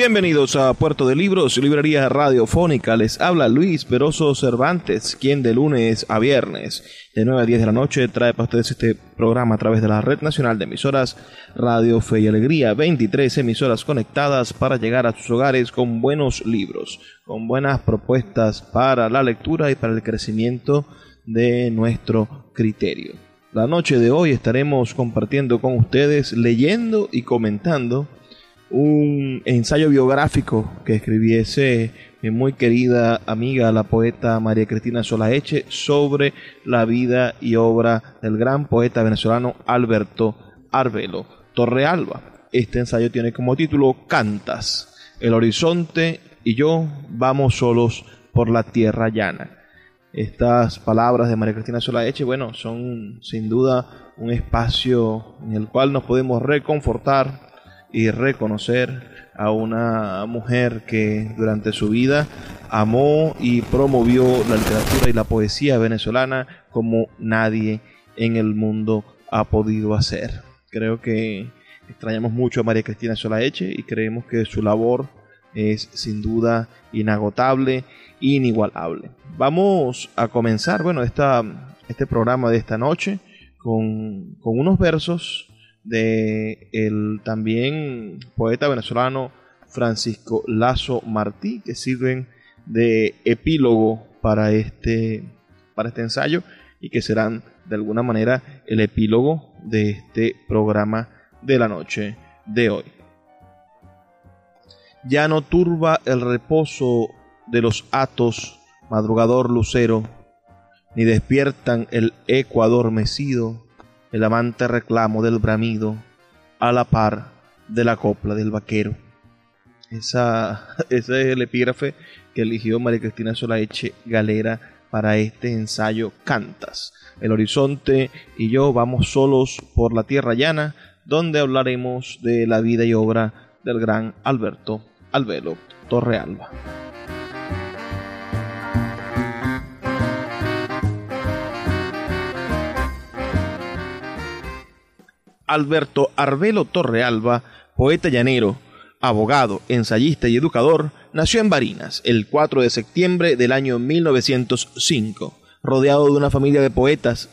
[0.00, 2.96] Bienvenidos a Puerto de Libros, librería radiofónica.
[2.96, 6.82] Les habla Luis Peroso Cervantes, quien de lunes a viernes,
[7.14, 9.88] de 9 a 10 de la noche, trae para ustedes este programa a través de
[9.88, 11.18] la Red Nacional de Emisoras
[11.54, 12.72] Radio Fe y Alegría.
[12.72, 19.10] 23 emisoras conectadas para llegar a sus hogares con buenos libros, con buenas propuestas para
[19.10, 20.86] la lectura y para el crecimiento
[21.26, 23.16] de nuestro criterio.
[23.52, 28.08] La noche de hoy estaremos compartiendo con ustedes, leyendo y comentando
[28.70, 36.32] un ensayo biográfico que escribiese mi muy querida amiga, la poeta María Cristina Solaeche, sobre
[36.64, 40.36] la vida y obra del gran poeta venezolano Alberto
[40.70, 42.22] Arbelo Torrealba.
[42.52, 49.08] Este ensayo tiene como título Cantas, el horizonte y yo vamos solos por la tierra
[49.08, 49.58] llana.
[50.12, 55.92] Estas palabras de María Cristina Solaeche, bueno, son sin duda un espacio en el cual
[55.92, 57.49] nos podemos reconfortar,
[57.92, 62.26] y reconocer a una mujer que durante su vida
[62.68, 67.80] amó y promovió la literatura y la poesía venezolana como nadie
[68.16, 70.42] en el mundo ha podido hacer.
[70.70, 71.48] Creo que
[71.88, 75.08] extrañamos mucho a María Cristina Solaeche y creemos que su labor
[75.54, 77.84] es sin duda inagotable,
[78.20, 79.10] inigualable.
[79.36, 81.42] Vamos a comenzar, bueno, esta,
[81.88, 83.18] este programa de esta noche
[83.58, 85.49] con, con unos versos
[85.84, 89.32] de el también poeta venezolano
[89.68, 92.28] Francisco Lazo Martí, que sirven
[92.66, 95.24] de epílogo para este,
[95.74, 96.42] para este ensayo
[96.80, 101.08] y que serán de alguna manera el epílogo de este programa
[101.42, 102.84] de la noche de hoy.
[105.04, 107.08] Ya no turba el reposo
[107.46, 110.02] de los atos, madrugador lucero,
[110.94, 113.66] ni despiertan el eco adormecido
[114.12, 115.96] el amante reclamo del bramido
[116.58, 117.28] a la par
[117.68, 118.96] de la copla del vaquero.
[119.90, 121.94] Esa, ese es el epígrafe
[122.34, 124.60] que eligió María Cristina Solaeche Galera
[124.90, 126.92] para este ensayo Cantas.
[127.20, 132.84] El horizonte y yo vamos solos por la tierra llana, donde hablaremos de la vida
[132.84, 135.56] y obra del gran Alberto Albelo
[135.88, 136.50] Torrealba.
[145.50, 147.42] Alberto Arbelo Torrealba,
[147.76, 148.56] poeta llanero,
[149.00, 156.06] abogado, ensayista y educador, nació en Barinas el 4 de septiembre del año 1905, rodeado
[156.06, 157.28] de una familia de poetas.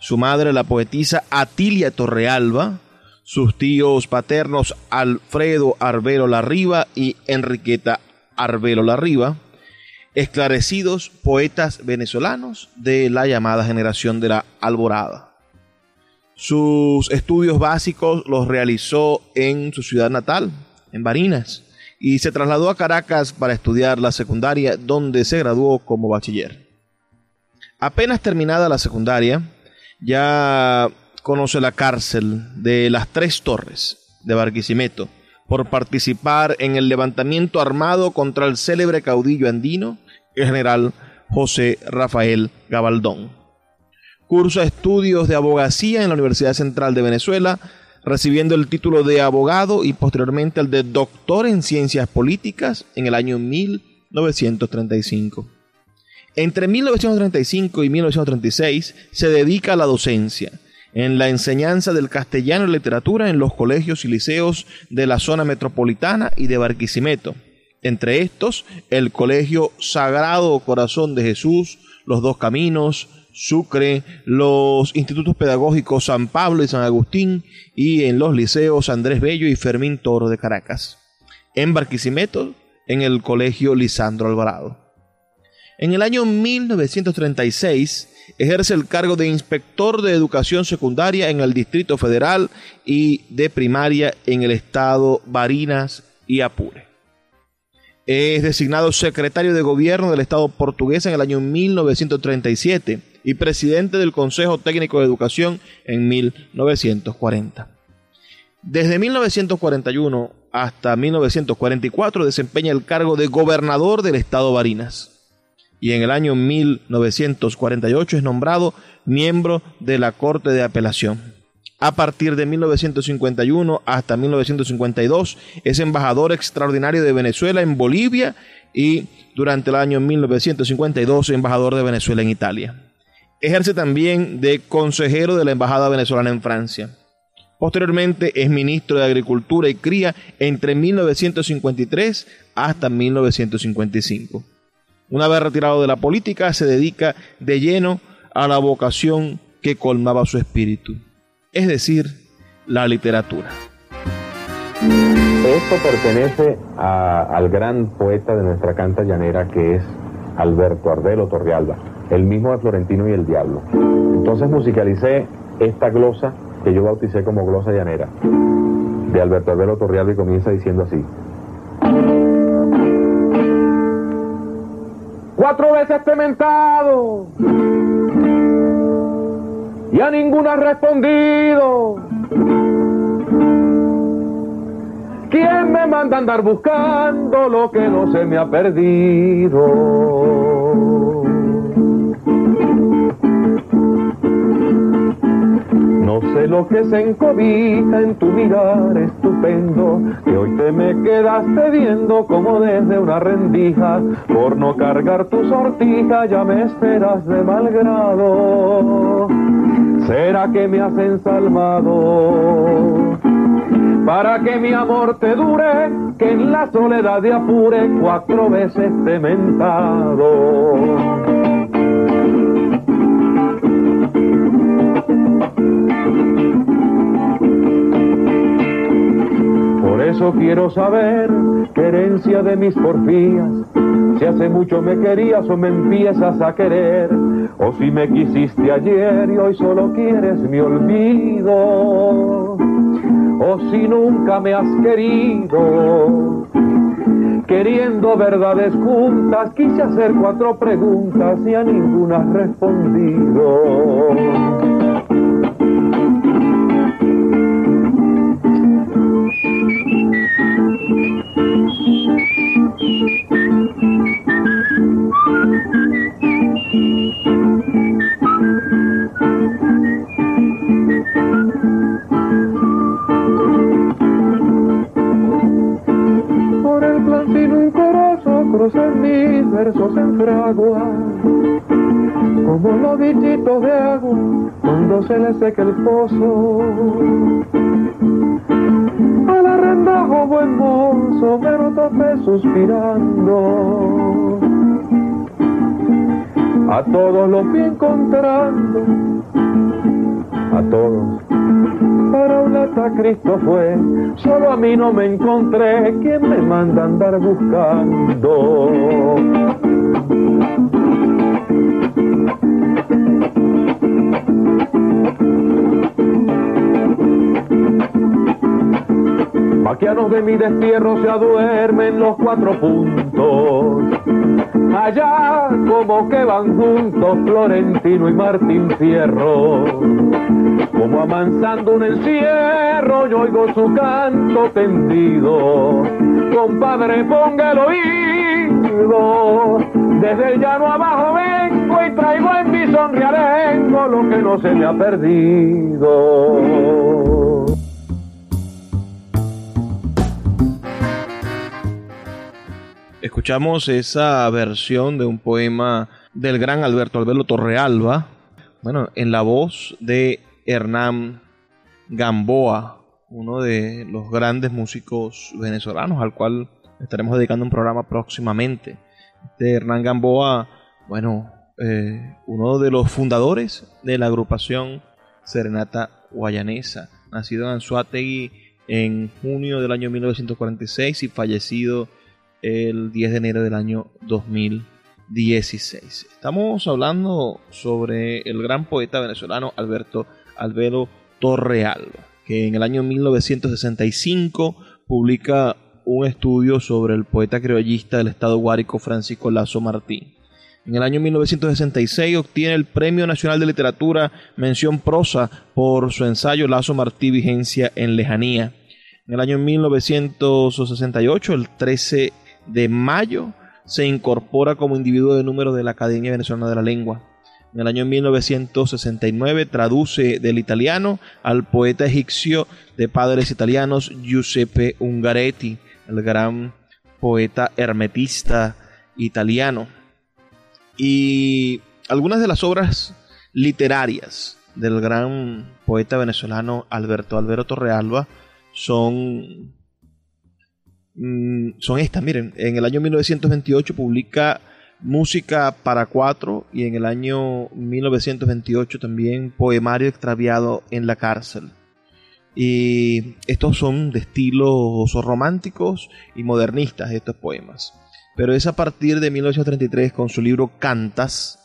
[0.00, 2.80] Su madre, la poetisa Atilia Torrealba,
[3.22, 8.00] sus tíos paternos Alfredo Arbelo Larriba y Enriqueta
[8.34, 9.36] Arbelo Larriba,
[10.16, 15.29] esclarecidos poetas venezolanos de la llamada generación de la Alborada.
[16.42, 20.50] Sus estudios básicos los realizó en su ciudad natal,
[20.90, 21.64] en Barinas,
[21.98, 26.66] y se trasladó a Caracas para estudiar la secundaria, donde se graduó como bachiller.
[27.78, 29.42] Apenas terminada la secundaria,
[30.00, 30.88] ya
[31.22, 35.10] conoce la cárcel de las Tres Torres de Barquisimeto
[35.46, 39.98] por participar en el levantamiento armado contra el célebre caudillo andino,
[40.34, 40.94] el general
[41.28, 43.39] José Rafael Gabaldón.
[44.30, 47.58] Cursa estudios de abogacía en la Universidad Central de Venezuela,
[48.04, 53.16] recibiendo el título de abogado y posteriormente el de doctor en ciencias políticas en el
[53.16, 55.48] año 1935.
[56.36, 60.52] Entre 1935 y 1936 se dedica a la docencia,
[60.94, 65.44] en la enseñanza del castellano y literatura en los colegios y liceos de la zona
[65.44, 67.34] metropolitana y de Barquisimeto.
[67.82, 76.06] Entre estos, el Colegio Sagrado Corazón de Jesús, Los Dos Caminos, Sucre, los institutos pedagógicos
[76.06, 77.44] San Pablo y San Agustín
[77.74, 80.98] y en los liceos Andrés Bello y Fermín Toro de Caracas.
[81.54, 82.54] En Barquisimeto,
[82.86, 84.78] en el Colegio Lisandro Alvarado.
[85.78, 91.96] En el año 1936 ejerce el cargo de inspector de educación secundaria en el Distrito
[91.96, 92.50] Federal
[92.84, 96.89] y de primaria en el estado Barinas y Apure.
[98.12, 104.10] Es designado secretario de gobierno del estado portugués en el año 1937 y presidente del
[104.10, 107.68] Consejo Técnico de Educación en 1940.
[108.62, 115.12] Desde 1941 hasta 1944 desempeña el cargo de gobernador del estado Barinas
[115.78, 118.74] y en el año 1948 es nombrado
[119.04, 121.39] miembro de la Corte de Apelación.
[121.80, 128.36] A partir de 1951 hasta 1952 es embajador extraordinario de Venezuela en Bolivia
[128.74, 132.74] y durante el año 1952 embajador de Venezuela en Italia.
[133.40, 136.90] Ejerce también de consejero de la Embajada venezolana en Francia.
[137.58, 144.44] Posteriormente es ministro de Agricultura y Cría entre 1953 hasta 1955.
[145.08, 148.00] Una vez retirado de la política, se dedica de lleno
[148.34, 150.96] a la vocación que colmaba su espíritu,
[151.52, 152.06] es decir,
[152.66, 153.48] la literatura.
[154.80, 159.82] Esto pertenece al gran poeta de nuestra canta llanera que es
[160.36, 161.76] Alberto Ardelo Torrealba,
[162.10, 163.62] el mismo de Florentino y el Diablo.
[163.72, 165.26] Entonces musicalicé
[165.58, 166.32] esta glosa
[166.64, 168.08] que yo bauticé como glosa llanera
[169.12, 171.04] de Alberto Ardelo Torrealba y comienza diciendo así.
[175.36, 177.26] cuatro veces tementado
[179.92, 181.96] y a ninguna ha respondido.
[185.30, 189.60] ¿Quién me manda andar buscando lo que no se me ha perdido?
[196.04, 201.70] No sé lo que se encobija en tu mirar estupendo, que hoy te me quedaste
[201.70, 204.00] viendo como desde una rendija.
[204.26, 209.28] Por no cargar tu sortija ya me esperas de mal grado.
[210.10, 211.86] ¿Será que me has ensalmado?
[214.04, 219.20] Para que mi amor te dure, que en la soledad de apure cuatro veces te
[219.20, 220.26] mentado.
[229.80, 231.30] Por eso quiero saber
[231.72, 233.48] qué herencia de mis porfías,
[234.18, 237.10] si hace mucho me querías o me empiezas a querer,
[237.60, 241.54] o si me quisiste ayer y hoy solo quieres mi olvido,
[243.38, 246.46] o si nunca me has querido.
[247.46, 253.50] Queriendo verdades juntas, quise hacer cuatro preguntas y a ninguna has respondido.
[279.94, 280.82] Fragua,
[282.46, 284.18] como los bichitos de agua
[284.60, 286.62] cuando se le seca el pozo.
[289.28, 293.38] Al arrendajo buen mozo me lo topé suspirando.
[296.70, 298.84] A todos los fui encontrando,
[300.52, 301.29] a todos
[302.10, 303.76] para un lata Cristo fue,
[304.16, 309.16] solo a mí no me encontré, ¿quién me manda andar buscando?
[319.62, 323.99] Maquianos de mi destierro se aduermen los cuatro puntos.
[324.74, 329.64] Allá como que van juntos Florentino y Martín Fierro.
[330.72, 335.82] Como amansando un encierro, yo oigo su canto tendido.
[336.34, 339.58] Compadre, ponga el oído.
[340.00, 344.64] Desde el llano abajo vengo y traigo en mi sonriarengo lo que no se me
[344.64, 345.90] ha perdido.
[353.10, 358.06] Escuchamos esa versión de un poema del gran Alberto Albelo Torrealba,
[358.62, 361.20] bueno, en la voz de Hernán
[361.88, 366.48] Gamboa, uno de los grandes músicos venezolanos al cual
[366.78, 368.78] estaremos dedicando un programa próximamente.
[369.24, 370.48] Este Hernán Gamboa,
[370.86, 374.82] bueno, eh, uno de los fundadores de la agrupación
[375.24, 378.30] Serenata Guayanesa, nacido en Anzuategui
[378.68, 381.88] en junio del año 1946 y fallecido
[382.42, 386.06] el 10 de enero del año 2016.
[386.12, 390.06] Estamos hablando sobre el gran poeta venezolano Alberto
[390.36, 394.56] Albero Torrealba, que en el año 1965
[394.86, 400.14] publica un estudio sobre el poeta criollista del estado guárico Francisco Lazo Martín.
[400.66, 406.46] En el año 1966 obtiene el Premio Nacional de Literatura Mención Prosa por su ensayo
[406.46, 408.52] Lazo Martí Vigencia en Lejanía.
[409.06, 412.12] En el año 1968, el 13
[412.52, 413.32] de mayo,
[413.64, 417.02] se incorpora como individuo de número de la Academia Venezolana de la Lengua.
[417.52, 425.58] En el año 1969 traduce del italiano al poeta egipcio de padres italianos Giuseppe Ungaretti,
[425.88, 426.52] el gran
[427.00, 428.54] poeta hermetista
[428.96, 429.66] italiano.
[430.76, 432.94] Y algunas de las obras
[433.32, 438.06] literarias del gran poeta venezolano Alberto Albero Torrealba
[438.52, 439.54] son,
[440.94, 442.02] mm, son estas.
[442.02, 444.40] Miren, en el año 1928 publica
[444.82, 451.50] Música para cuatro y en el año 1928 también Poemario extraviado en la cárcel.
[452.34, 457.74] Y estos son de estilos románticos y modernistas estos poemas.
[458.16, 461.38] Pero es a partir de 1933 con su libro Cantas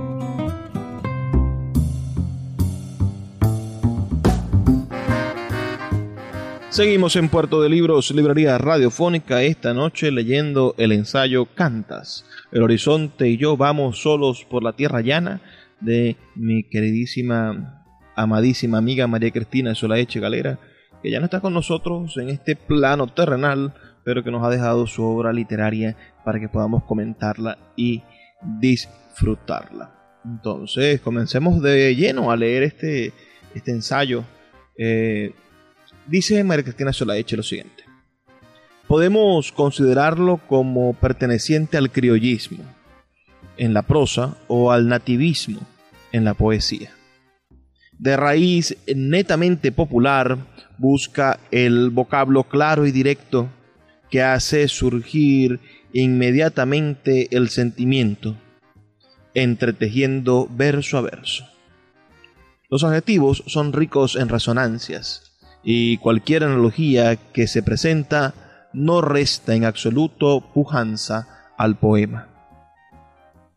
[6.71, 12.25] Seguimos en Puerto de Libros, librería radiofónica, esta noche leyendo el ensayo Cantas.
[12.53, 15.41] El horizonte y yo vamos solos por la tierra llana
[15.81, 17.83] de mi queridísima,
[18.15, 20.59] amadísima amiga María Cristina Solaeche Galera,
[21.03, 23.73] que ya no está con nosotros en este plano terrenal
[24.03, 28.01] pero que nos ha dejado su obra literaria para que podamos comentarla y
[28.59, 29.91] disfrutarla.
[30.25, 33.13] Entonces, comencemos de lleno a leer este,
[33.53, 34.23] este ensayo.
[34.77, 35.33] Eh,
[36.07, 37.83] dice María Cristina Solaeche lo siguiente.
[38.87, 42.63] Podemos considerarlo como perteneciente al criollismo
[43.57, 45.61] en la prosa o al nativismo
[46.11, 46.91] en la poesía.
[47.97, 50.37] De raíz netamente popular,
[50.77, 53.49] busca el vocablo claro y directo
[54.09, 55.59] que hace surgir
[55.93, 58.35] inmediatamente el sentimiento,
[59.33, 61.45] entretejiendo verso a verso.
[62.69, 65.30] Los adjetivos son ricos en resonancias
[65.63, 68.33] y cualquier analogía que se presenta
[68.73, 72.27] no resta en absoluto pujanza al poema.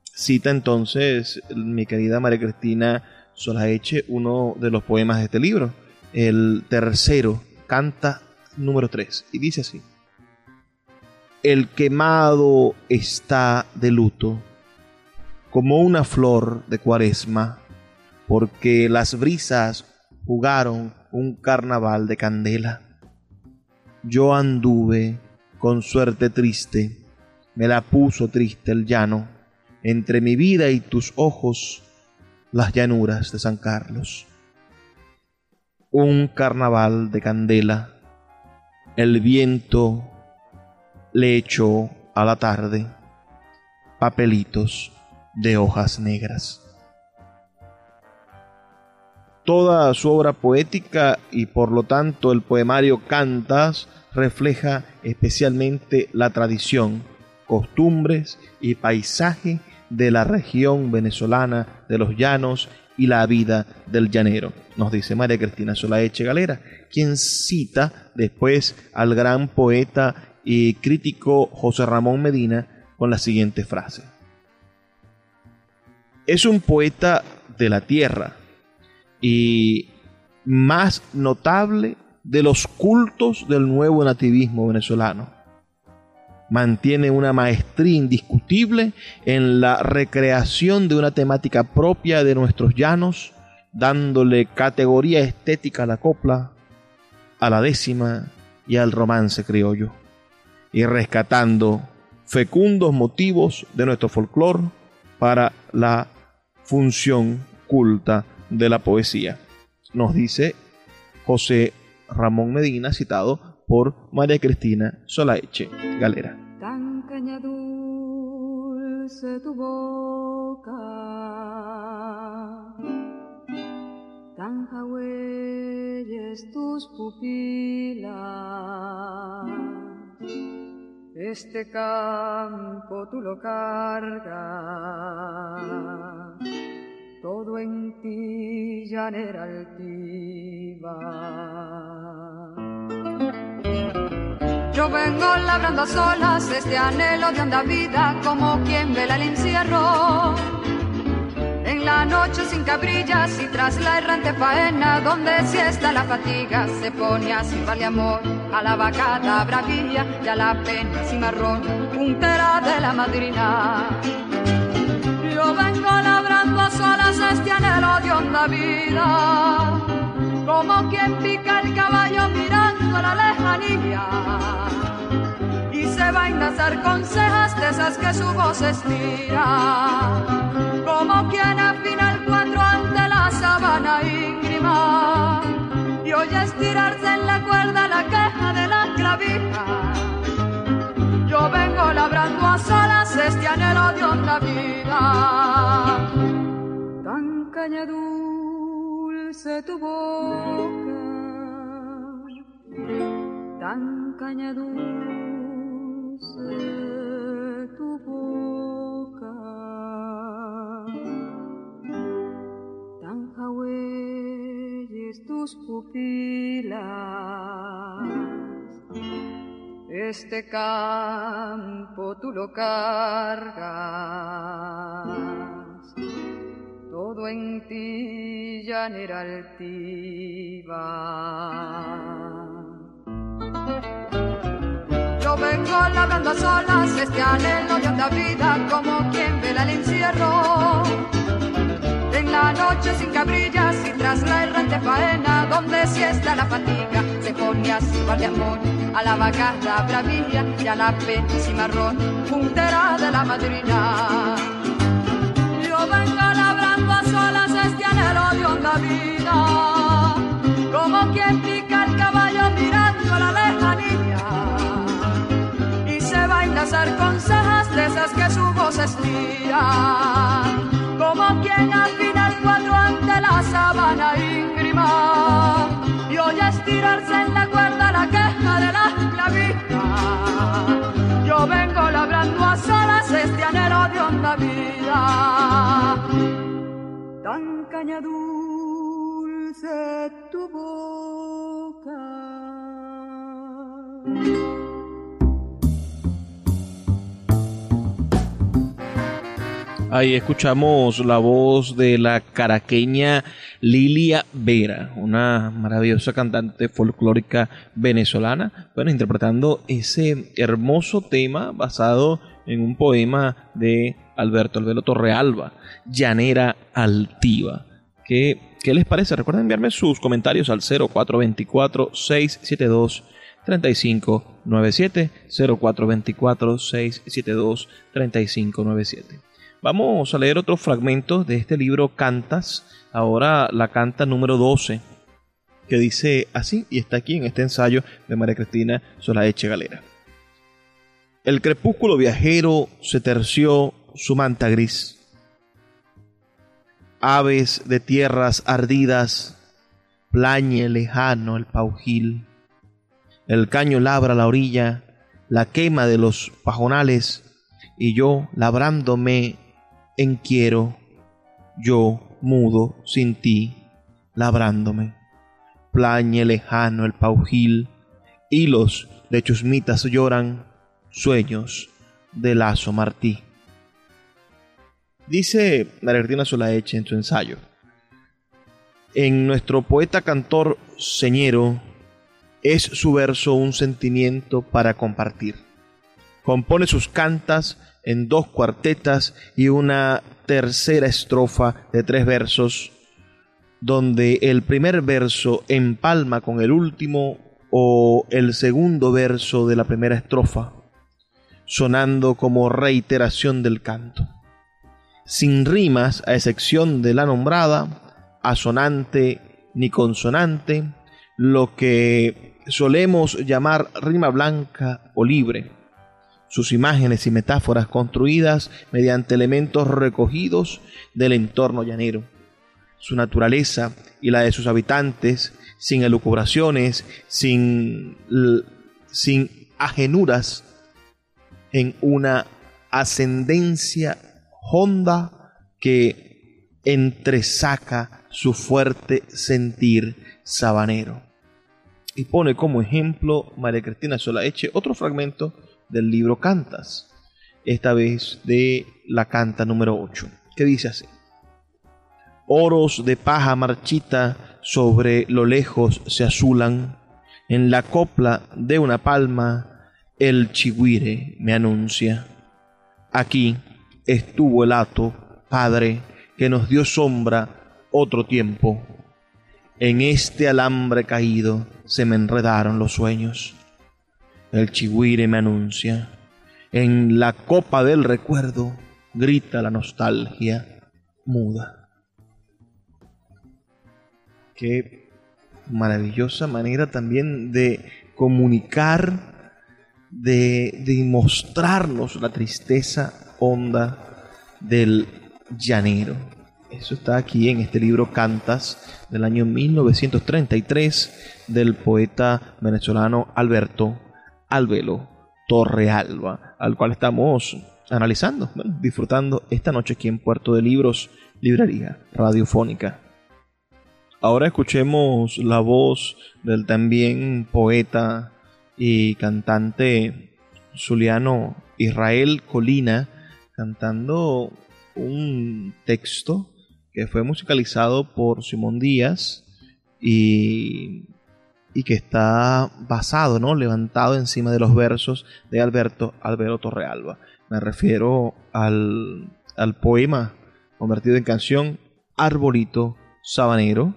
[0.04, 3.02] Cita entonces mi querida María Cristina
[3.34, 5.72] Solaeche uno de los poemas de este libro,
[6.12, 8.22] el tercero, canta
[8.56, 9.82] número 3, y dice así.
[11.42, 14.40] El quemado está de luto,
[15.50, 17.58] como una flor de cuaresma,
[18.26, 19.84] porque las brisas
[20.24, 22.80] jugaron un carnaval de candela.
[24.02, 25.20] Yo anduve
[25.60, 26.98] con suerte triste,
[27.54, 29.28] me la puso triste el llano
[29.84, 31.84] entre mi vida y tus ojos
[32.50, 34.26] las llanuras de San Carlos.
[35.92, 37.90] Un carnaval de candela,
[38.96, 40.02] el viento
[41.12, 42.88] le echó a la tarde
[44.00, 44.90] papelitos
[45.32, 46.63] de hojas negras.
[49.44, 57.02] Toda su obra poética y por lo tanto el poemario Cantas refleja especialmente la tradición,
[57.46, 59.60] costumbres y paisaje
[59.90, 65.38] de la región venezolana de los llanos y la vida del llanero, nos dice María
[65.38, 66.60] Cristina Solaeche Galera,
[66.90, 74.04] quien cita después al gran poeta y crítico José Ramón Medina con la siguiente frase.
[76.26, 77.22] Es un poeta
[77.58, 78.36] de la tierra
[79.26, 79.88] y
[80.44, 85.30] más notable de los cultos del nuevo nativismo venezolano.
[86.50, 88.92] Mantiene una maestría indiscutible
[89.24, 93.32] en la recreación de una temática propia de nuestros llanos,
[93.72, 96.50] dándole categoría estética a la copla,
[97.40, 98.26] a la décima
[98.66, 99.90] y al romance criollo,
[100.70, 101.80] y rescatando
[102.26, 104.64] fecundos motivos de nuestro folclore
[105.18, 106.08] para la
[106.64, 108.26] función culta
[108.58, 109.38] de la poesía.
[109.92, 110.54] Nos dice
[111.24, 111.72] José
[112.08, 116.44] Ramón Medina, citado por María Cristina Solaeche Galera
[117.14, 120.72] caña dulce tu boca,
[124.36, 128.12] tan huelles tus pupilas.
[131.14, 134.32] Este campo tú lo cargas,
[137.24, 140.94] todo en ti llanera altiva.
[144.74, 150.34] Yo vengo labrando a solas este anhelo de honda vida como quien vela el encierro.
[151.64, 156.68] En la noche sin cabrillas y tras la errante faena donde si está la fatiga
[156.78, 158.20] se pone así vale amor
[158.52, 161.62] a la vacada bravía y a la pena cimarrón
[161.94, 164.63] puntera de la madrina.
[165.44, 169.06] Yo vengo labrando solas este anhelo de honda vida.
[170.46, 174.06] Como quien pica el caballo mirando a la lejanía.
[175.70, 180.24] Y se va a enlazar con cejas de esas que su voz estira,
[180.86, 185.42] como quien afina el cuadro ante la sabana íngrima.
[186.06, 190.13] Y oye estirarse en la cuerda la queja de la clavija.
[191.34, 195.00] Yo vengo labrando a solas este anhelo de honda vida,
[197.02, 198.44] tan cañadura
[199.34, 200.92] dulce tu boca,
[203.58, 206.18] tan caña dulce
[207.76, 209.34] tu boca,
[213.02, 216.78] tan jauelles tus pupilas.
[219.96, 223.54] Este campo tú lo cargas
[226.90, 230.80] todo en ti llanera altiva.
[235.20, 241.13] Yo vengo labrando a solas este anhelo de otra vida como quien vela el encierro.
[242.34, 247.32] La noche sin cabrillas y tras la errante faena, donde si está la fatiga, se
[247.32, 248.58] pone a su de amor,
[248.92, 250.92] a la vagada bravía y a la
[251.48, 251.96] y marrón,
[252.28, 254.34] puntera de la madrina.
[255.68, 259.36] Yo vengo labrando a solas este anhelo de honda vida,
[260.72, 264.24] como quien pica el caballo mirando a la lejanía,
[265.86, 269.60] y se va a hacer con cejas de esas que su voz estira,
[271.04, 272.24] como quien afina
[273.20, 275.68] la sabana íngrima
[276.10, 279.84] y oye estirarse en la cuerda la queja de la clavija.
[281.26, 285.00] Yo vengo labrando a solas este anhelo de honda vida.
[287.22, 289.76] Tan caña dulce
[290.32, 292.00] tu boca.
[299.94, 303.22] Ahí escuchamos la voz de la caraqueña
[303.60, 312.74] Lilia Vera, una maravillosa cantante folclórica venezolana, bueno, interpretando ese hermoso tema basado en un
[312.74, 315.52] poema de Alberto Albelo Torrealba,
[315.86, 317.64] Llanera Altiva.
[318.04, 319.14] ¿Qué, ¿Qué les parece?
[319.14, 323.04] Recuerden enviarme sus comentarios al 0424 672
[323.46, 329.23] 3597 0424 672 3597
[329.64, 334.82] Vamos a leer otros fragmentos de este libro Cantas, ahora la canta número 12,
[335.66, 339.80] que dice así, y está aquí en este ensayo de María Cristina Solaeche Galera.
[341.24, 344.98] El crepúsculo viajero se terció su manta gris.
[347.00, 349.38] Aves de tierras ardidas,
[350.10, 352.26] plañe lejano el paujil.
[353.26, 354.84] El caño labra la orilla,
[355.30, 357.24] la quema de los pajonales,
[357.78, 359.38] y yo labrándome
[359.96, 360.76] en quiero,
[361.58, 363.54] yo mudo sin ti,
[364.14, 364.94] labrándome.
[365.72, 367.68] Plañe lejano el paujil,
[368.30, 370.46] hilos de chusmitas lloran,
[370.90, 371.70] sueños
[372.12, 373.20] de lazo martí.
[375.06, 377.36] Dice María Solaeche en su ensayo.
[378.94, 381.60] En nuestro poeta cantor señero
[382.42, 385.34] es su verso un sentimiento para compartir.
[386.22, 392.72] Compone sus cantas en dos cuartetas y una tercera estrofa de tres versos,
[393.60, 397.18] donde el primer verso empalma con el último
[397.50, 400.52] o el segundo verso de la primera estrofa,
[401.44, 404.08] sonando como reiteración del canto.
[405.06, 409.20] Sin rimas, a excepción de la nombrada, asonante
[409.54, 410.64] ni consonante,
[411.16, 415.50] lo que solemos llamar rima blanca o libre
[416.34, 420.60] sus imágenes y metáforas construidas mediante elementos recogidos
[420.92, 422.02] del entorno llanero,
[422.76, 427.96] su naturaleza y la de sus habitantes, sin elucubraciones, sin,
[428.90, 430.42] sin ajenuras,
[431.52, 432.26] en una
[432.68, 433.96] ascendencia
[434.42, 441.00] honda que entresaca su fuerte sentir sabanero.
[441.94, 445.32] Y pone como ejemplo María Cristina Solaeche otro fragmento
[445.68, 446.90] del libro Cantas,
[447.44, 450.86] esta vez de la canta número 8, que dice así.
[452.26, 456.78] Oros de paja marchita sobre lo lejos se azulan,
[457.28, 462.06] en la copla de una palma el chigüire me anuncia.
[462.92, 463.36] Aquí
[463.86, 464.94] estuvo el hato,
[465.28, 465.80] Padre,
[466.16, 467.28] que nos dio sombra
[467.70, 468.62] otro tiempo.
[469.58, 473.34] En este alambre caído se me enredaron los sueños
[474.34, 475.88] el chigüire me anuncia.
[476.50, 478.56] En la copa del recuerdo
[478.92, 480.60] grita la nostalgia
[481.04, 481.68] muda.
[484.34, 484.90] Qué
[485.48, 489.38] maravillosa manera también de comunicar,
[489.90, 493.78] de, de mostrarnos la tristeza honda
[494.40, 494.88] del
[495.38, 495.94] llanero.
[496.50, 503.83] Eso está aquí en este libro Cantas del año 1933 del poeta venezolano Alberto
[504.34, 504.88] al velo
[505.28, 507.36] Torrealba, al cual estamos
[507.70, 512.80] analizando, disfrutando esta noche aquí en Puerto de Libros, Librería Radiofónica.
[514.00, 518.12] Ahora escuchemos la voz del también poeta
[518.56, 520.18] y cantante
[520.56, 522.88] zuliano Israel Colina
[523.36, 524.32] cantando
[524.74, 526.28] un texto
[526.72, 529.24] que fue musicalizado por Simón Díaz
[529.80, 530.93] y
[531.54, 533.34] y que está basado, ¿no?
[533.34, 536.98] levantado encima de los versos de Alberto Alberto Torrealba.
[537.30, 540.12] Me refiero al, al poema
[540.58, 541.58] convertido en canción
[541.96, 543.74] Arbolito Sabanero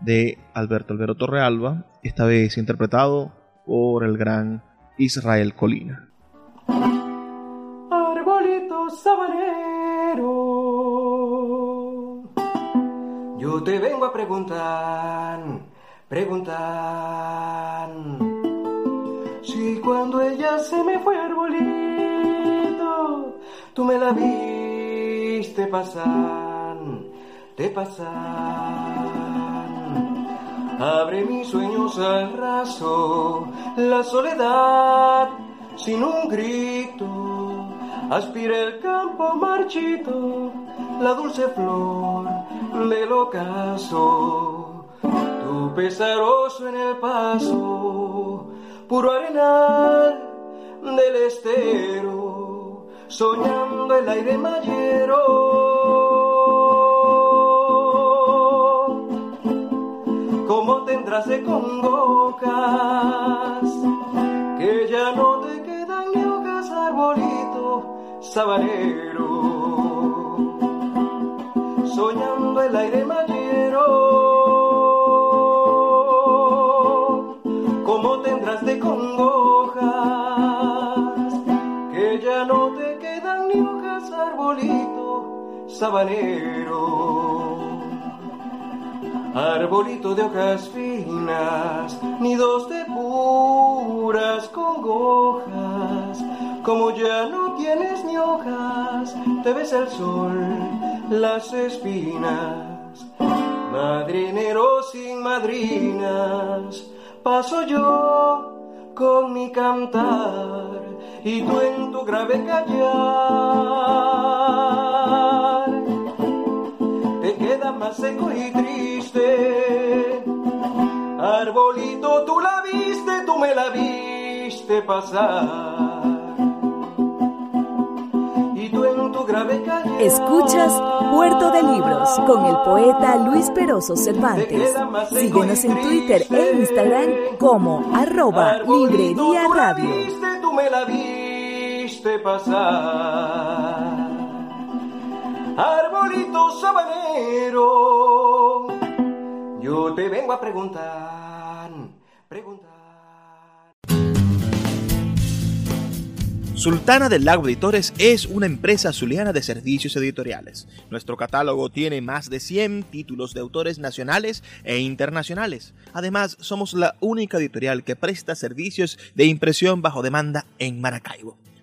[0.00, 3.32] de Alberto Albero Torrealba, esta vez interpretado
[3.66, 4.62] por el gran
[4.96, 6.08] Israel Colina.
[7.90, 10.24] Arbolito sabanero,
[13.38, 15.40] yo te vengo a preguntar,
[16.08, 17.90] preguntar,
[19.42, 21.66] si cuando ella se me fue arbolito,
[23.74, 26.76] tú me la viste pasar,
[27.54, 28.08] te pasar.
[30.80, 35.28] Abre mis sueños al raso, la soledad
[35.76, 37.66] sin un grito.
[38.10, 40.52] Aspira el campo marchito,
[41.00, 42.28] la dulce flor
[42.88, 44.67] del ocaso.
[45.74, 48.46] Pesaroso en el paso,
[48.88, 50.20] puro arenal
[50.82, 55.24] del estero, soñando el aire mayero.
[60.46, 62.50] Como tendrás de congojas,
[64.58, 69.28] que ya no te quedan ni hojas, arbolito sabanero,
[71.94, 73.04] soñando el aire
[85.66, 87.18] sabanero
[89.34, 96.24] arbolito de hojas finas, nidos de puras congojas.
[96.64, 100.44] Como ya no tienes ni hojas, te ves el sol,
[101.10, 103.06] las espinas.
[103.72, 106.84] Madrinero sin madrinas,
[107.22, 110.80] paso yo con mi cantar
[111.22, 114.27] y tú en tu grave callar
[117.92, 120.24] seco y triste.
[121.20, 126.02] Arbolito, tú la viste, tú me la viste pasar.
[128.54, 130.06] Y tú en tu grave calle.
[130.06, 130.72] Escuchas
[131.12, 134.76] Puerto de Libros con el poeta Luis Peroso Cervantes.
[135.10, 139.90] Síguenos en Twitter e Instagram como arroba librería radio.
[140.40, 143.77] Tú me la viste pasar
[145.58, 147.66] arbolito sabanero,
[149.60, 151.72] yo te vengo a preguntar,
[152.28, 152.68] preguntar.
[156.54, 160.68] Sultana del Lago Editores es una empresa zuliana de servicios editoriales.
[160.90, 165.74] Nuestro catálogo tiene más de 100 títulos de autores nacionales e internacionales.
[165.92, 171.36] Además, somos la única editorial que presta servicios de impresión bajo demanda en Maracaibo.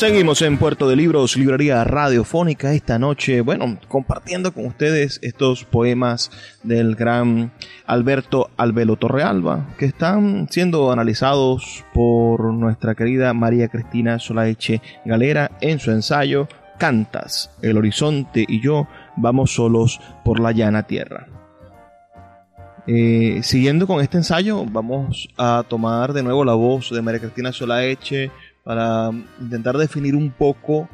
[0.00, 6.30] Seguimos en Puerto de Libros, librería radiofónica esta noche, bueno, compartiendo con ustedes estos poemas
[6.62, 7.52] del gran
[7.84, 15.78] Alberto Albelo Torrealba, que están siendo analizados por nuestra querida María Cristina Solaeche Galera en
[15.78, 21.26] su ensayo Cantas, el horizonte y yo vamos solos por la llana tierra.
[22.86, 27.52] Eh, siguiendo con este ensayo, vamos a tomar de nuevo la voz de María Cristina
[27.52, 28.30] Solaeche
[28.64, 30.88] para intentar definir un poco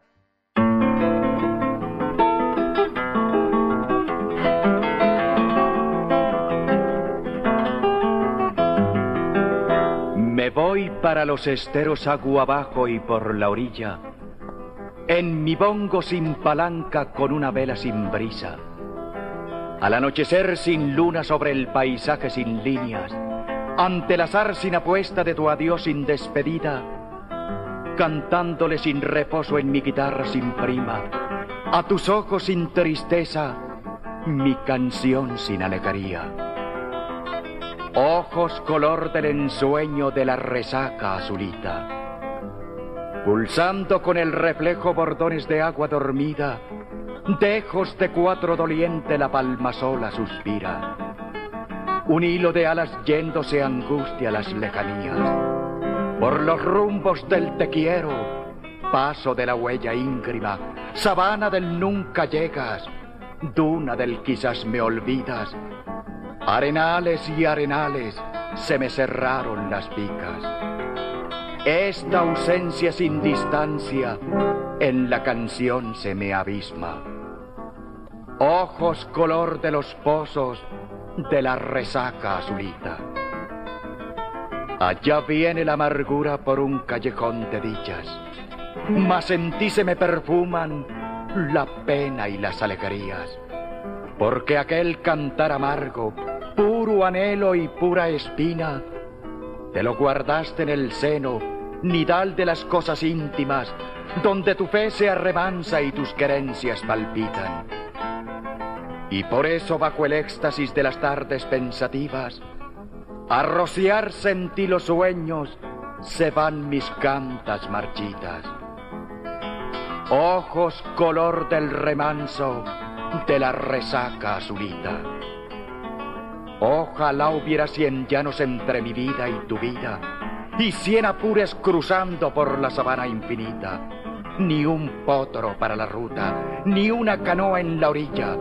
[10.50, 13.98] Voy para los esteros agua abajo y por la orilla,
[15.06, 18.56] en mi bongo sin palanca con una vela sin brisa,
[19.80, 23.12] al anochecer sin luna sobre el paisaje sin líneas,
[23.76, 26.82] ante el azar sin apuesta de tu adiós sin despedida,
[27.96, 31.04] cantándole sin reposo en mi guitarra sin prima,
[31.72, 33.56] a tus ojos sin tristeza,
[34.26, 36.47] mi canción sin alegría
[37.98, 41.88] ojos color del ensueño de la resaca azulita.
[43.24, 46.60] Pulsando con el reflejo bordones de agua dormida,
[47.40, 50.96] dejos de cuatro doliente la palma sola suspira.
[52.06, 55.18] Un hilo de alas yéndose angustia las lejanías.
[56.20, 58.12] Por los rumbos del te quiero,
[58.92, 60.56] paso de la huella íngrima,
[60.94, 62.88] sabana del nunca llegas,
[63.56, 65.54] duna del quizás me olvidas,
[66.50, 68.18] Arenales y arenales
[68.54, 70.42] se me cerraron las picas.
[71.66, 74.18] Esta ausencia sin distancia
[74.80, 77.04] en la canción se me abisma.
[78.38, 80.64] Ojos color de los pozos
[81.30, 82.96] de la resaca azulita.
[84.80, 88.20] Allá viene la amargura por un callejón de dichas,
[88.88, 90.86] mas en ti se me perfuman
[91.52, 93.38] la pena y las alegrías,
[94.18, 96.14] porque aquel cantar amargo,
[96.58, 98.82] puro anhelo y pura espina,
[99.72, 101.38] te lo guardaste en el seno,
[101.82, 103.72] nidal de las cosas íntimas,
[104.24, 107.64] donde tu fe se arremansa y tus querencias palpitan.
[109.08, 112.42] Y por eso bajo el éxtasis de las tardes pensativas,
[113.28, 115.56] a rociarse en ti los sueños,
[116.00, 118.44] se van mis cantas marchitas.
[120.10, 122.64] Ojos color del remanso
[123.28, 125.00] de la resaca azulita.
[126.60, 130.00] Ojalá hubiera cien llanos entre mi vida y tu vida,
[130.58, 133.80] y cien apures cruzando por la sabana infinita.
[134.40, 138.36] Ni un potro para la ruta, ni una canoa en la orilla,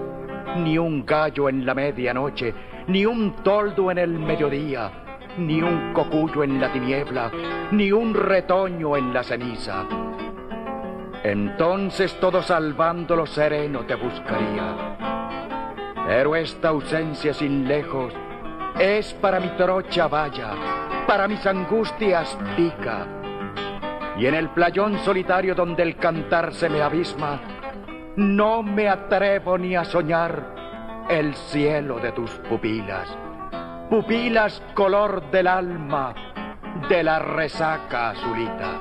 [0.57, 2.53] ni un gallo en la medianoche,
[2.88, 4.91] ni un toldo en el mediodía,
[5.38, 7.32] ni un cocuyo en la tiniebla,
[7.72, 9.86] ni un retoño en la ceniza.
[11.24, 15.07] Entonces todo salvándolo sereno te buscaría.
[16.08, 18.14] Pero esta ausencia sin lejos
[18.80, 20.51] es para mi trocha valla,
[21.05, 23.05] para mis angustias pica.
[24.18, 27.41] Y en el playón solitario donde el cantar se me abisma,
[28.16, 33.10] no me atrevo ni a soñar el cielo de tus pupilas,
[33.89, 36.16] pupilas color del alma
[36.88, 38.80] de la resaca azulita.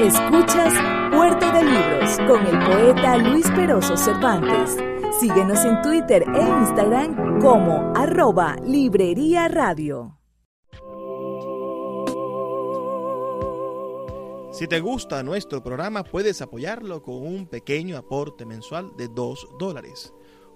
[0.00, 4.78] Escuchas Puerto de Libros con el poeta Luis Peroso Cervantes.
[5.20, 10.18] Síguenos en Twitter e Instagram como arroba Librería Radio.
[14.52, 20.14] Si te gusta nuestro programa, puedes apoyarlo con un pequeño aporte mensual de 2 dólares.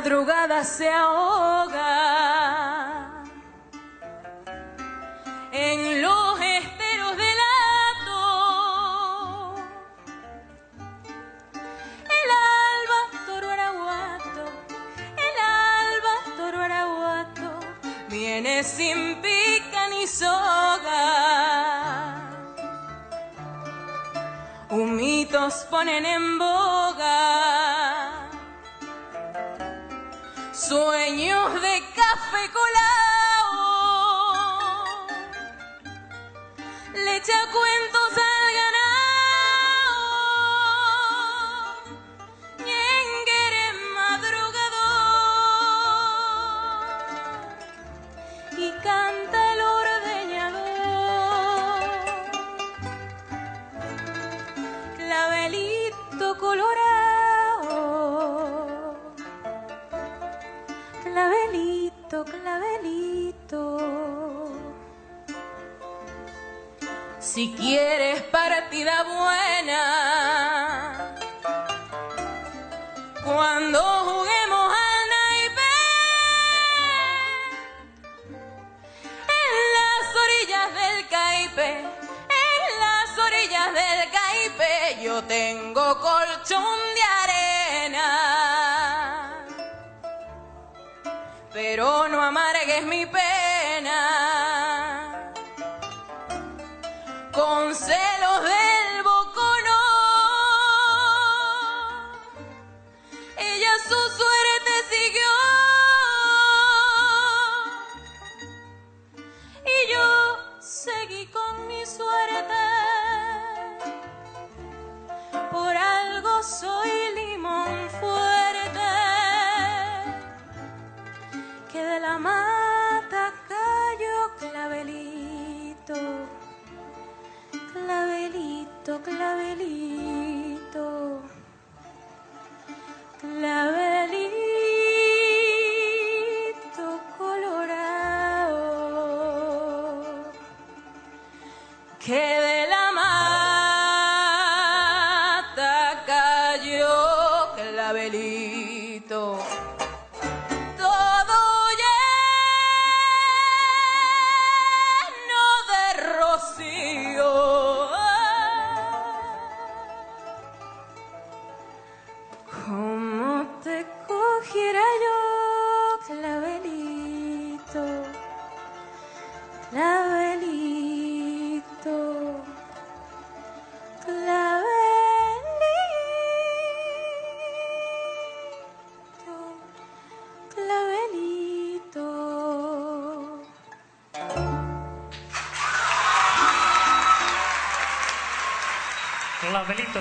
[0.00, 1.92] Madrugada se ahoga
[5.52, 8.22] en los esteros del hato.
[12.18, 12.28] El
[12.72, 14.44] alba toro araguato,
[15.26, 15.36] el
[15.68, 17.48] alba toro araguato,
[18.08, 21.02] viene sin pica ni soga.
[24.70, 26.19] Humitos ponen en
[56.36, 57.70] colorado.
[61.02, 63.78] Clavelito, clavelito.
[67.18, 69.59] Si quieres para partida buena.
[86.50, 88.08] Colchón de arena.
[91.52, 93.29] Pero no amargues mi pena
[122.20, 125.94] mata cayó clavelito.
[127.72, 130.80] Clavelito, clavelito,
[133.20, 133.99] clavelito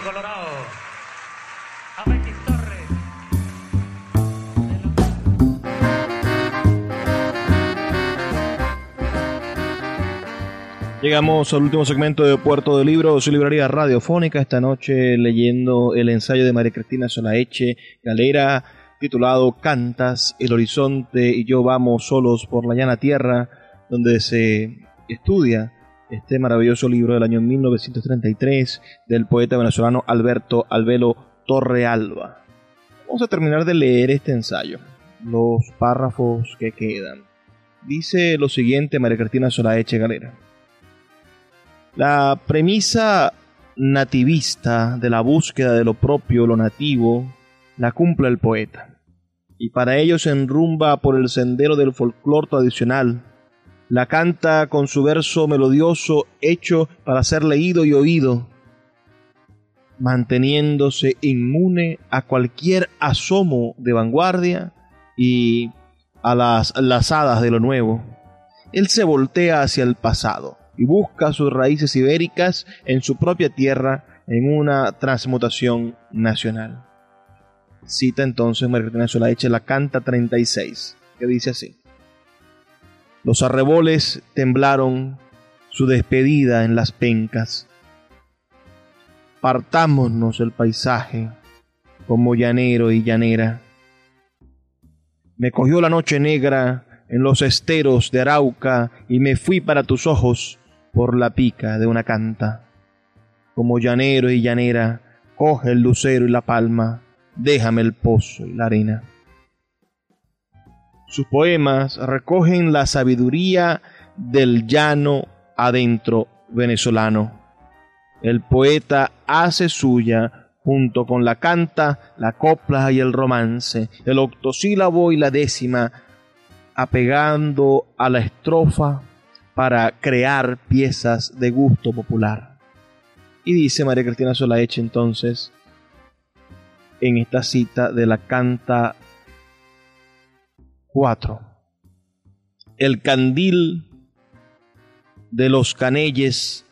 [0.10, 0.48] Colorado.
[1.98, 2.90] Abequis Torres.
[11.04, 14.42] Llegamos al último segmento de Puerto de Libros y Librería Radiofónica.
[14.42, 18.64] Esta noche leyendo el ensayo de María Cristina Solaeche Galera,
[19.00, 23.48] titulado Cantas, el horizonte y yo vamos solos por la llana tierra,
[23.92, 24.76] donde se
[25.08, 25.72] estudia
[26.10, 32.44] este maravilloso libro del año 1933 del poeta venezolano Alberto Albelo Torrealba.
[33.08, 34.80] Vamos a terminar de leer este ensayo,
[35.24, 37.24] los párrafos que quedan.
[37.88, 40.34] Dice lo siguiente María Cristina Solaeche Galera.
[41.96, 43.34] La premisa
[43.76, 47.34] nativista de la búsqueda de lo propio, lo nativo,
[47.78, 49.00] la cumple el poeta.
[49.58, 53.24] Y para ello se enrumba por el sendero del folclore tradicional.
[53.90, 58.48] La canta con su verso melodioso hecho para ser leído y oído,
[59.98, 64.74] manteniéndose inmune a cualquier asomo de vanguardia
[65.18, 65.72] y
[66.22, 68.04] a las lazadas de lo nuevo.
[68.72, 74.06] Él se voltea hacia el pasado y busca sus raíces ibéricas en su propia tierra
[74.28, 76.86] en una transmutación nacional.
[77.88, 81.79] Cita entonces María Cristina Solaeche la Canta 36, que dice así.
[83.24, 85.18] Los arreboles temblaron
[85.70, 87.68] su despedida en las pencas.
[89.42, 91.30] Partámonos el paisaje
[92.08, 93.62] como llanero y llanera.
[95.38, 100.08] Me cogió la noche negra en los esteros de Arauca y me fui para tus
[100.08, 100.60] ojos
[100.94, 102.66] por la pica de una canta.
[103.54, 105.02] Como llanero y llanera,
[105.36, 107.02] coge el lucero y la palma,
[107.36, 109.04] déjame el pozo y la arena.
[111.10, 113.82] Sus poemas recogen la sabiduría
[114.16, 115.26] del llano
[115.58, 117.32] adentro venezolano.
[118.22, 125.12] El poeta hace suya, junto con la canta, la copla y el romance, el octosílabo
[125.12, 125.92] y la décima,
[126.76, 129.02] apegando a la estrofa
[129.56, 132.60] para crear piezas de gusto popular.
[133.44, 135.52] Y dice María Cristina Solaeche entonces,
[137.02, 138.96] en esta cita de la canta
[141.00, 141.40] 4.
[142.78, 143.86] El candil
[145.32, 146.66] de los canelles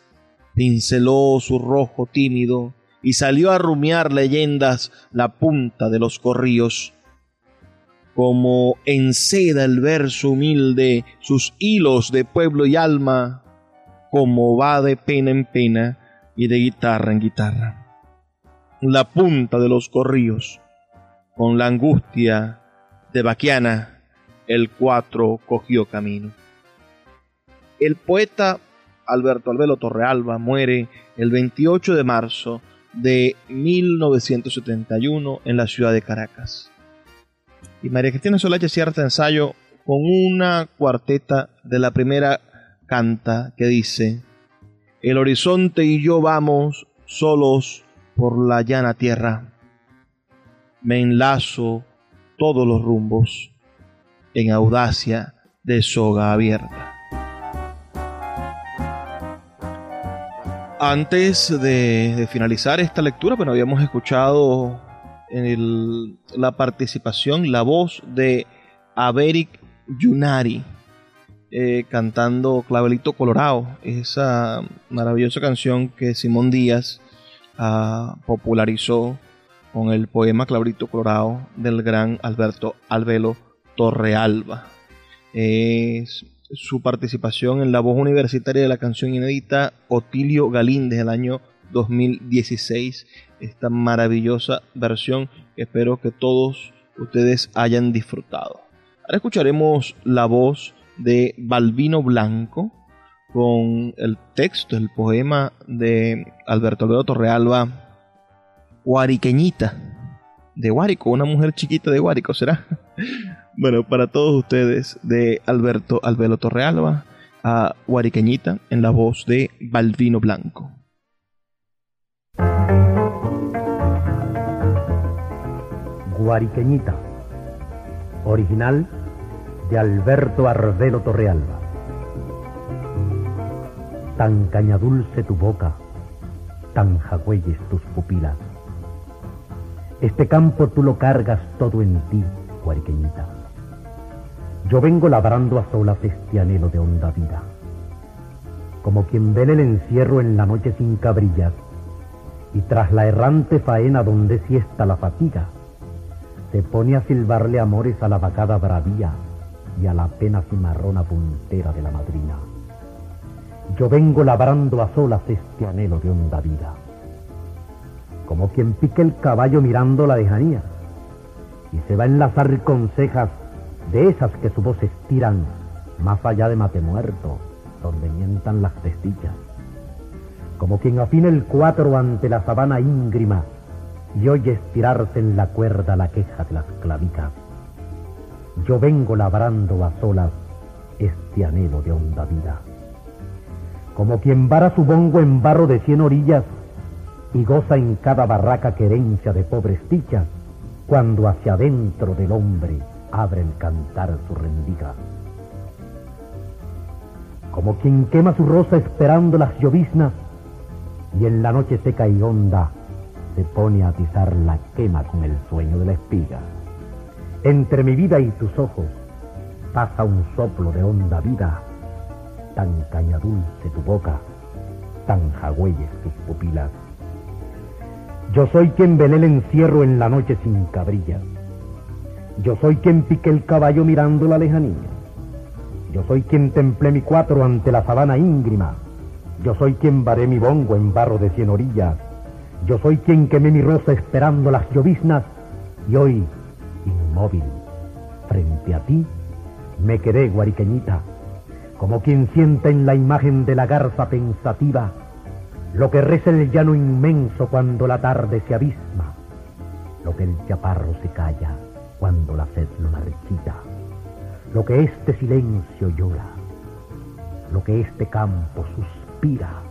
[0.53, 6.93] pinceló su rojo tímido y salió a rumiar leyendas la punta de los corríos.
[8.15, 13.45] Como enceda el verso humilde sus hilos de pueblo y alma,
[14.11, 15.99] como va de pena en pena
[16.36, 18.01] y de guitarra en guitarra.
[18.82, 20.59] La punta de los corríos,
[21.38, 22.59] con la angustia
[23.13, 23.96] de Baquiana,
[24.47, 26.31] el 4 cogió camino.
[27.79, 28.59] El poeta
[29.05, 32.61] Alberto Albelo Torrealba muere el 28 de marzo
[32.93, 36.71] de 1971 en la ciudad de Caracas.
[37.83, 39.53] Y María Cristina Solache cierra ensayo
[39.85, 42.41] con una cuarteta de la primera
[42.87, 44.23] canta que dice,
[45.01, 47.83] El horizonte y yo vamos solos
[48.15, 49.53] por la llana tierra.
[50.81, 51.85] Me enlazo
[52.37, 53.51] todos los rumbos
[54.38, 55.33] en audacia
[55.63, 56.93] de soga abierta.
[60.79, 64.79] Antes de, finalizar esta lectura, bueno, habíamos escuchado
[65.31, 68.45] en la participación, la voz de
[68.95, 70.63] Averic Yunari
[71.49, 74.61] eh, cantando Clavelito Colorado, esa
[74.91, 77.01] maravillosa canción que Simón Díaz
[77.57, 79.17] ah, popularizó
[79.73, 83.46] con el poema Clavelito Colorado del gran Alberto Albelo
[83.78, 84.65] Torrealba.
[85.34, 91.39] Es su participación en la voz universitaria de la canción inédita Otilio Galíndez del año
[91.71, 93.07] 2016.
[93.39, 98.61] Esta maravillosa versión que espero que todos ustedes hayan disfrutado.
[99.03, 102.73] Ahora escucharemos la voz de Balbino Blanco
[103.32, 107.88] con el texto, el poema de Alberto Alberto Torrealba,
[108.84, 109.75] Guariqueñita,
[110.55, 112.65] de Guárico, una mujer chiquita de Guárico, ¿será?
[113.60, 117.05] Bueno, para todos ustedes, de Alberto Albelo Torrealba
[117.43, 120.70] a Guariqueñita en la voz de Balvino Blanco.
[126.20, 126.95] Guariqueñita,
[128.26, 128.88] original
[129.72, 131.60] de Alberto Arbelo Torrealba.
[134.20, 135.74] Tan cañadulce tu boca,
[136.76, 138.38] tan jagüeyes tus pupilas.
[139.99, 142.24] Este campo tú lo cargas todo en ti,
[142.64, 143.36] Guariqueñita
[144.70, 147.41] yo vengo labrando a solas este anhelo de honda vida.
[148.84, 151.53] Como quien ve el encierro en la noche sin cabrillas,
[152.53, 155.45] y tras la errante faena donde siesta la fatiga,
[156.51, 159.11] se pone a silbarle amores a la vacada bravía
[159.82, 162.36] y a la pena cimarrona puntera de la madrina.
[163.78, 166.74] Yo vengo labrando a solas este anhelo de honda vida.
[168.26, 170.61] Como quien pique el caballo mirando la lejanía
[171.72, 173.30] y se va a enlazar con cejas
[173.91, 175.45] de esas que su voz estiran
[175.99, 177.38] más allá de mate muerto,
[177.81, 179.33] donde mientan las testillas.
[180.57, 183.43] Como quien afina el cuatro ante la sabana íngrima
[184.19, 187.31] y oye estirarse en la cuerda la queja de las clavicas.
[188.65, 190.31] Yo vengo labrando a solas
[190.99, 192.59] este anhelo de honda vida.
[193.95, 196.43] Como quien vara su bongo en barro de cien orillas
[197.33, 200.25] y goza en cada barraca querencia de pobres dichas,
[200.88, 202.79] cuando hacia adentro del hombre
[203.12, 204.93] abre el cantar su rendiga.
[207.51, 210.12] Como quien quema su rosa esperando las lloviznas
[211.20, 212.70] y en la noche seca y honda
[213.36, 216.39] se pone a atizar la quema con el sueño de la espiga.
[217.43, 218.86] Entre mi vida y tus ojos
[219.74, 221.62] pasa un soplo de honda vida,
[222.55, 224.18] tan caña dulce tu boca,
[225.05, 226.70] tan jagüeyes tus pupilas.
[228.34, 231.22] Yo soy quien velé el encierro en la noche sin cabrillas
[232.43, 234.75] yo soy quien pique el caballo mirando la lejanía.
[235.91, 238.75] Yo soy quien templé mi cuatro ante la sabana íngrima.
[239.43, 241.95] Yo soy quien varé mi bongo en barro de cien orillas.
[242.65, 245.23] Yo soy quien quemé mi rosa esperando las lloviznas.
[245.89, 246.23] Y hoy,
[246.85, 247.43] inmóvil,
[248.27, 249.05] frente a ti,
[249.83, 250.99] me quedé guariqueñita,
[251.77, 254.91] como quien sienta en la imagen de la garza pensativa
[255.73, 259.13] lo que reza el llano inmenso cuando la tarde se abisma,
[260.03, 261.66] lo que el chaparro se calla
[261.99, 263.55] cuando la sed lo marchita,
[264.53, 266.25] lo que este silencio llora,
[267.51, 269.61] lo que este campo suspira,